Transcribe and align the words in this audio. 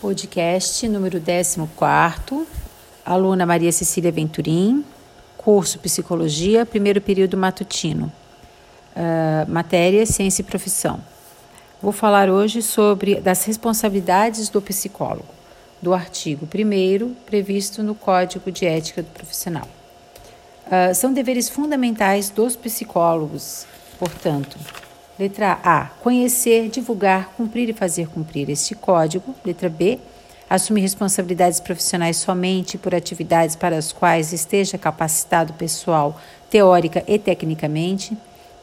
Podcast 0.00 0.86
número 0.88 1.20
14, 1.20 2.46
aluna 3.04 3.46
Maria 3.46 3.72
Cecília 3.72 4.12
Venturim, 4.12 4.84
curso 5.36 5.78
Psicologia, 5.78 6.66
primeiro 6.66 7.00
período 7.00 7.36
matutino, 7.36 8.12
uh, 8.96 9.50
matéria 9.50 10.04
Ciência 10.04 10.42
e 10.42 10.44
Profissão. 10.44 11.00
Vou 11.80 11.92
falar 11.92 12.28
hoje 12.28 12.60
sobre 12.60 13.16
das 13.16 13.44
responsabilidades 13.44 14.48
do 14.48 14.60
psicólogo, 14.60 15.32
do 15.80 15.94
artigo 15.94 16.46
1 16.46 17.14
previsto 17.26 17.82
no 17.82 17.94
Código 17.94 18.50
de 18.50 18.66
Ética 18.66 19.02
do 19.02 19.10
Profissional. 19.10 19.68
Uh, 20.66 20.94
são 20.94 21.12
deveres 21.12 21.48
fundamentais 21.48 22.30
dos 22.30 22.56
psicólogos, 22.56 23.66
portanto, 23.98 24.58
Letra 25.16 25.60
A. 25.62 25.86
Conhecer, 26.02 26.68
divulgar, 26.68 27.32
cumprir 27.36 27.68
e 27.68 27.72
fazer 27.72 28.08
cumprir 28.08 28.50
este 28.50 28.74
código. 28.74 29.32
Letra 29.44 29.68
B. 29.68 29.98
Assumir 30.50 30.80
responsabilidades 30.80 31.60
profissionais 31.60 32.16
somente 32.16 32.76
por 32.76 32.94
atividades 32.94 33.54
para 33.54 33.78
as 33.78 33.92
quais 33.92 34.32
esteja 34.32 34.76
capacitado 34.76 35.52
pessoal, 35.52 36.20
teórica 36.50 37.04
e 37.06 37.16
tecnicamente. 37.16 38.16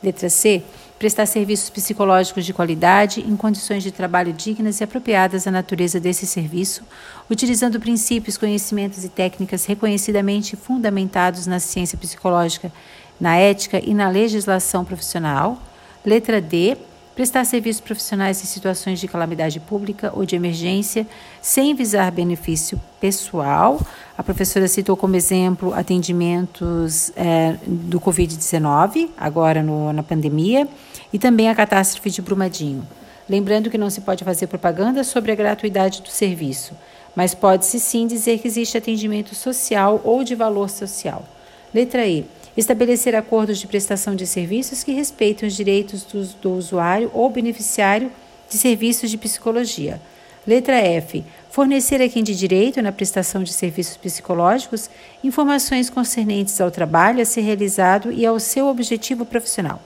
Letra 0.04 0.30
C. 0.30 0.62
Prestar 1.00 1.26
serviços 1.26 1.70
psicológicos 1.70 2.46
de 2.46 2.54
qualidade 2.54 3.22
em 3.22 3.36
condições 3.36 3.82
de 3.82 3.92
trabalho 3.92 4.34
dignas 4.34 4.82
e 4.82 4.84
apropriadas 4.84 5.48
à 5.48 5.52
natureza 5.52 6.00
desse 6.00 6.28
serviço, 6.28 6.84
utilizando 7.30 7.80
princípios, 7.80 8.38
conhecimentos 8.38 9.04
e 9.06 9.10
técnicas 9.10 9.66
reconhecidamente 9.66 10.56
fundamentados 10.56 11.48
na 11.48 11.60
ciência 11.60 11.98
psicológica, 11.98 12.72
na 13.20 13.38
ética 13.38 13.82
e 13.84 13.94
na 13.94 14.10
legislação 14.10 14.84
profissional. 14.84 15.58
Letra 16.06 16.42
D. 16.42 16.78
Prestar 17.14 17.46
serviços 17.46 17.82
profissionais 17.82 18.42
em 18.42 18.46
situações 18.46 19.00
de 19.00 19.08
calamidade 19.08 19.60
pública 19.60 20.12
ou 20.16 20.26
de 20.26 20.34
emergência, 20.34 21.06
sem 21.42 21.76
visar 21.76 22.10
benefício 22.10 22.82
pessoal. 23.02 23.80
A 24.18 24.24
professora 24.24 24.68
citou 24.68 24.96
como 24.96 25.16
exemplo 25.16 25.74
atendimentos 25.74 27.12
é, 27.16 27.58
do 27.68 28.00
Covid-19, 28.00 29.10
agora 29.18 29.62
no, 29.62 29.92
na 29.92 30.02
pandemia, 30.02 30.68
e 31.12 31.20
também 31.20 31.50
a 31.50 31.54
catástrofe 31.54 32.10
de 32.10 32.22
Brumadinho. 32.22 32.88
Lembrando 33.30 33.70
que 33.70 33.78
não 33.78 33.90
se 33.90 34.02
pode 34.02 34.24
fazer 34.24 34.48
propaganda 34.48 35.04
sobre 35.04 35.34
a 35.34 35.36
gratuidade 35.36 36.02
do 36.02 36.10
serviço, 36.10 36.74
mas 37.14 37.36
pode-se 37.36 37.78
sim 37.80 38.08
dizer 38.08 38.40
que 38.40 38.48
existe 38.48 38.78
atendimento 38.78 39.36
social 39.36 40.00
ou 40.04 40.24
de 40.24 40.34
valor 40.34 40.70
social. 40.70 41.26
Letra 41.74 42.08
E 42.08 42.26
estabelecer 42.56 43.16
acordos 43.16 43.60
de 43.60 43.68
prestação 43.68 44.16
de 44.16 44.28
serviços 44.28 44.84
que 44.84 44.92
respeitem 44.92 45.48
os 45.48 45.56
direitos 45.56 46.04
do, 46.04 46.24
do 46.42 46.52
usuário 46.54 47.10
ou 47.14 47.30
beneficiário 47.30 48.12
de 48.50 48.58
serviços 48.58 49.10
de 49.10 49.18
psicologia. 49.18 50.02
Letra 50.46 50.78
F. 50.78 51.24
Fornecer 51.50 52.02
a 52.02 52.10
quem 52.10 52.24
de 52.24 52.36
direito, 52.36 52.82
na 52.82 52.92
prestação 52.92 53.44
de 53.44 53.54
serviços 53.54 53.96
psicológicos, 53.98 54.90
informações 55.24 55.90
concernentes 55.90 56.60
ao 56.60 56.72
trabalho 56.72 57.22
a 57.22 57.26
ser 57.26 57.42
realizado 57.42 58.12
e 58.12 58.26
ao 58.26 58.40
seu 58.40 58.68
objetivo 58.68 59.26
profissional. 59.26 59.80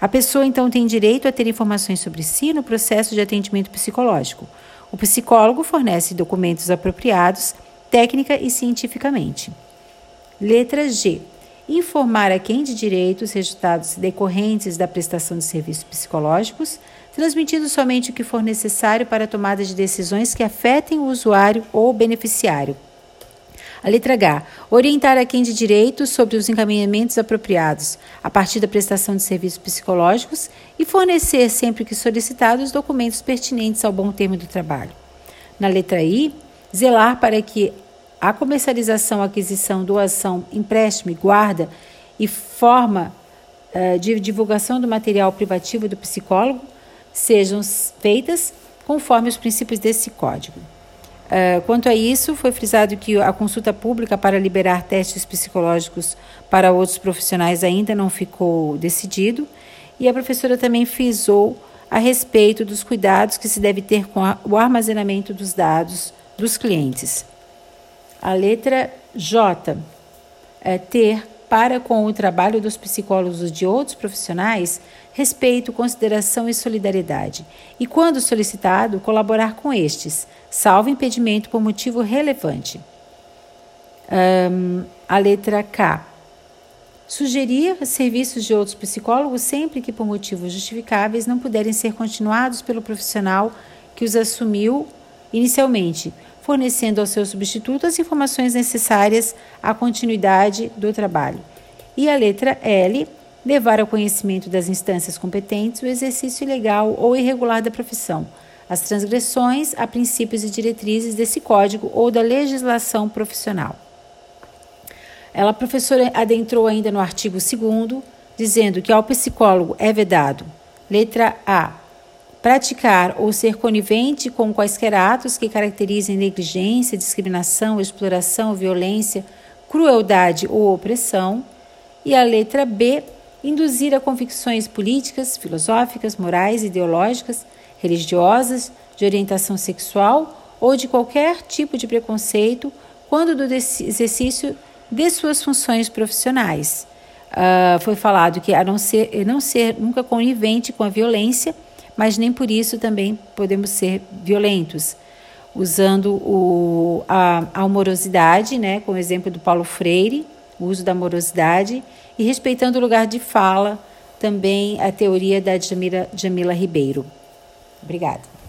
A 0.00 0.08
pessoa, 0.08 0.44
então, 0.44 0.68
tem 0.68 0.86
direito 0.86 1.28
a 1.28 1.32
ter 1.32 1.46
informações 1.46 2.00
sobre 2.00 2.22
si 2.22 2.52
no 2.52 2.62
processo 2.62 3.14
de 3.14 3.20
atendimento 3.20 3.70
psicológico. 3.70 4.48
O 4.90 4.96
psicólogo 4.96 5.62
fornece 5.62 6.14
documentos 6.14 6.70
apropriados, 6.70 7.54
técnica 7.90 8.34
e 8.34 8.50
cientificamente. 8.50 9.52
Letra 10.40 10.88
G 10.88 11.20
informar 11.78 12.32
a 12.32 12.38
quem 12.38 12.64
de 12.64 12.74
direito 12.74 13.22
os 13.22 13.32
resultados 13.32 13.94
decorrentes 13.94 14.76
da 14.76 14.88
prestação 14.88 15.38
de 15.38 15.44
serviços 15.44 15.84
psicológicos, 15.84 16.80
transmitindo 17.14 17.68
somente 17.68 18.10
o 18.10 18.12
que 18.12 18.24
for 18.24 18.42
necessário 18.42 19.06
para 19.06 19.24
a 19.24 19.28
tomada 19.28 19.64
de 19.64 19.74
decisões 19.74 20.34
que 20.34 20.42
afetem 20.42 20.98
o 20.98 21.06
usuário 21.06 21.64
ou 21.72 21.92
beneficiário. 21.92 22.76
A 23.82 23.88
letra 23.88 24.12
H. 24.12 24.42
Orientar 24.70 25.16
a 25.16 25.24
quem 25.24 25.42
de 25.42 25.54
direito 25.54 26.06
sobre 26.06 26.36
os 26.36 26.48
encaminhamentos 26.48 27.16
apropriados 27.16 27.98
a 28.22 28.28
partir 28.28 28.60
da 28.60 28.68
prestação 28.68 29.16
de 29.16 29.22
serviços 29.22 29.58
psicológicos 29.58 30.50
e 30.78 30.84
fornecer, 30.84 31.48
sempre 31.48 31.84
que 31.84 31.94
solicitado, 31.94 32.62
os 32.62 32.72
documentos 32.72 33.22
pertinentes 33.22 33.84
ao 33.84 33.92
bom 33.92 34.12
termo 34.12 34.36
do 34.36 34.46
trabalho. 34.46 34.90
Na 35.58 35.68
letra 35.68 36.02
I. 36.02 36.34
Zelar 36.74 37.18
para 37.18 37.40
que 37.42 37.72
a 38.20 38.32
comercialização, 38.32 39.22
aquisição, 39.22 39.84
doação, 39.84 40.44
empréstimo, 40.52 41.14
guarda 41.14 41.68
e 42.18 42.26
forma 42.28 43.12
uh, 43.74 43.98
de 43.98 44.20
divulgação 44.20 44.80
do 44.80 44.86
material 44.86 45.32
privativo 45.32 45.88
do 45.88 45.96
psicólogo 45.96 46.60
sejam 47.12 47.62
feitas 47.62 48.52
conforme 48.86 49.28
os 49.28 49.36
princípios 49.36 49.80
desse 49.80 50.10
código. 50.10 50.58
Uh, 51.30 51.62
quanto 51.62 51.88
a 51.88 51.94
isso, 51.94 52.34
foi 52.34 52.50
frisado 52.50 52.96
que 52.96 53.16
a 53.16 53.32
consulta 53.32 53.72
pública 53.72 54.18
para 54.18 54.38
liberar 54.38 54.82
testes 54.82 55.24
psicológicos 55.24 56.16
para 56.50 56.72
outros 56.72 56.98
profissionais 56.98 57.62
ainda 57.62 57.94
não 57.94 58.10
ficou 58.10 58.76
decidido, 58.76 59.46
e 59.98 60.08
a 60.08 60.12
professora 60.12 60.58
também 60.58 60.84
frisou 60.84 61.56
a 61.90 61.98
respeito 61.98 62.64
dos 62.64 62.82
cuidados 62.82 63.36
que 63.36 63.48
se 63.48 63.60
deve 63.60 63.80
ter 63.80 64.08
com 64.08 64.24
a, 64.24 64.38
o 64.44 64.56
armazenamento 64.56 65.32
dos 65.32 65.52
dados 65.52 66.12
dos 66.36 66.56
clientes. 66.56 67.24
A 68.20 68.34
letra 68.34 68.92
J 69.14 69.76
é 70.60 70.76
ter 70.76 71.26
para 71.48 71.80
com 71.80 72.04
o 72.04 72.12
trabalho 72.12 72.60
dos 72.60 72.76
psicólogos 72.76 73.42
e 73.42 73.50
de 73.50 73.66
outros 73.66 73.96
profissionais 73.96 74.80
respeito, 75.12 75.72
consideração 75.72 76.48
e 76.48 76.54
solidariedade, 76.54 77.44
e, 77.78 77.86
quando 77.86 78.20
solicitado, 78.20 79.00
colaborar 79.00 79.56
com 79.56 79.72
estes, 79.72 80.26
salvo 80.48 80.88
impedimento 80.88 81.50
por 81.50 81.60
motivo 81.60 82.00
relevante. 82.00 82.80
Um, 84.10 84.84
a 85.08 85.18
letra 85.18 85.62
K. 85.62 86.06
Sugerir 87.08 87.84
serviços 87.84 88.44
de 88.44 88.54
outros 88.54 88.74
psicólogos 88.74 89.42
sempre 89.42 89.80
que, 89.80 89.92
por 89.92 90.06
motivos 90.06 90.52
justificáveis, 90.52 91.26
não 91.26 91.38
puderem 91.38 91.72
ser 91.72 91.92
continuados 91.92 92.62
pelo 92.62 92.80
profissional 92.80 93.52
que 93.96 94.04
os 94.04 94.14
assumiu 94.14 94.86
inicialmente, 95.32 96.12
fornecendo 96.42 97.00
ao 97.00 97.06
seu 97.06 97.24
substituto 97.24 97.86
as 97.86 97.98
informações 97.98 98.54
necessárias 98.54 99.34
à 99.62 99.74
continuidade 99.74 100.70
do 100.76 100.92
trabalho. 100.92 101.40
E 101.96 102.08
a 102.08 102.16
letra 102.16 102.58
L, 102.62 103.06
levar 103.44 103.80
ao 103.80 103.86
conhecimento 103.86 104.48
das 104.48 104.68
instâncias 104.68 105.18
competentes 105.18 105.82
o 105.82 105.86
exercício 105.86 106.44
ilegal 106.44 106.94
ou 106.98 107.16
irregular 107.16 107.62
da 107.62 107.70
profissão, 107.70 108.26
as 108.68 108.80
transgressões 108.82 109.74
a 109.76 109.86
princípios 109.86 110.44
e 110.44 110.50
diretrizes 110.50 111.14
desse 111.14 111.40
código 111.40 111.90
ou 111.92 112.10
da 112.10 112.20
legislação 112.20 113.08
profissional. 113.08 113.76
Ela, 115.32 115.52
professora, 115.52 116.10
adentrou 116.14 116.66
ainda 116.66 116.90
no 116.90 117.00
artigo 117.00 117.38
2 117.38 118.02
dizendo 118.36 118.80
que 118.80 118.92
ao 118.92 119.02
psicólogo 119.02 119.76
é 119.78 119.92
vedado, 119.92 120.44
letra 120.90 121.36
A, 121.46 121.79
praticar 122.42 123.16
ou 123.18 123.32
ser 123.32 123.56
conivente 123.56 124.30
com 124.30 124.52
quaisquer 124.52 124.94
atos 124.94 125.36
que 125.36 125.48
caracterizem 125.48 126.16
negligência, 126.16 126.96
discriminação, 126.96 127.80
exploração, 127.80 128.54
violência, 128.54 129.24
crueldade 129.68 130.46
ou 130.48 130.74
opressão. 130.74 131.44
E 132.04 132.14
a 132.14 132.22
letra 132.22 132.64
B, 132.64 133.02
induzir 133.44 133.94
a 133.94 134.00
convicções 134.00 134.66
políticas, 134.66 135.36
filosóficas, 135.36 136.16
morais, 136.16 136.64
ideológicas, 136.64 137.44
religiosas, 137.78 138.72
de 138.96 139.04
orientação 139.04 139.56
sexual 139.56 140.56
ou 140.60 140.76
de 140.76 140.86
qualquer 140.86 141.42
tipo 141.42 141.78
de 141.78 141.86
preconceito 141.86 142.72
quando 143.08 143.34
do 143.34 143.44
exercício 143.44 144.56
de 144.90 145.10
suas 145.10 145.42
funções 145.42 145.88
profissionais. 145.88 146.86
Uh, 147.30 147.80
foi 147.80 147.94
falado 147.94 148.40
que 148.40 148.52
a 148.52 148.64
não 148.64 148.76
ser, 148.76 149.24
não 149.24 149.40
ser 149.40 149.76
nunca 149.78 150.02
conivente 150.02 150.72
com 150.72 150.82
a 150.82 150.88
violência 150.88 151.54
mas 152.00 152.16
nem 152.16 152.32
por 152.32 152.50
isso 152.50 152.78
também 152.78 153.18
podemos 153.36 153.68
ser 153.68 154.00
violentos, 154.24 154.96
usando 155.54 156.14
o, 156.14 157.04
a, 157.06 157.46
a 157.52 157.60
amorosidade, 157.60 158.56
né, 158.56 158.80
com 158.80 158.92
o 158.92 158.96
exemplo 158.96 159.30
do 159.30 159.38
Paulo 159.38 159.64
Freire, 159.64 160.26
o 160.58 160.64
uso 160.64 160.82
da 160.82 160.92
amorosidade, 160.92 161.84
e 162.18 162.24
respeitando 162.24 162.78
o 162.78 162.80
lugar 162.80 163.06
de 163.06 163.18
fala, 163.18 163.78
também 164.18 164.80
a 164.80 164.90
teoria 164.90 165.42
da 165.42 165.58
Jamila, 165.58 166.08
Jamila 166.16 166.54
Ribeiro. 166.54 167.04
Obrigada. 167.82 168.39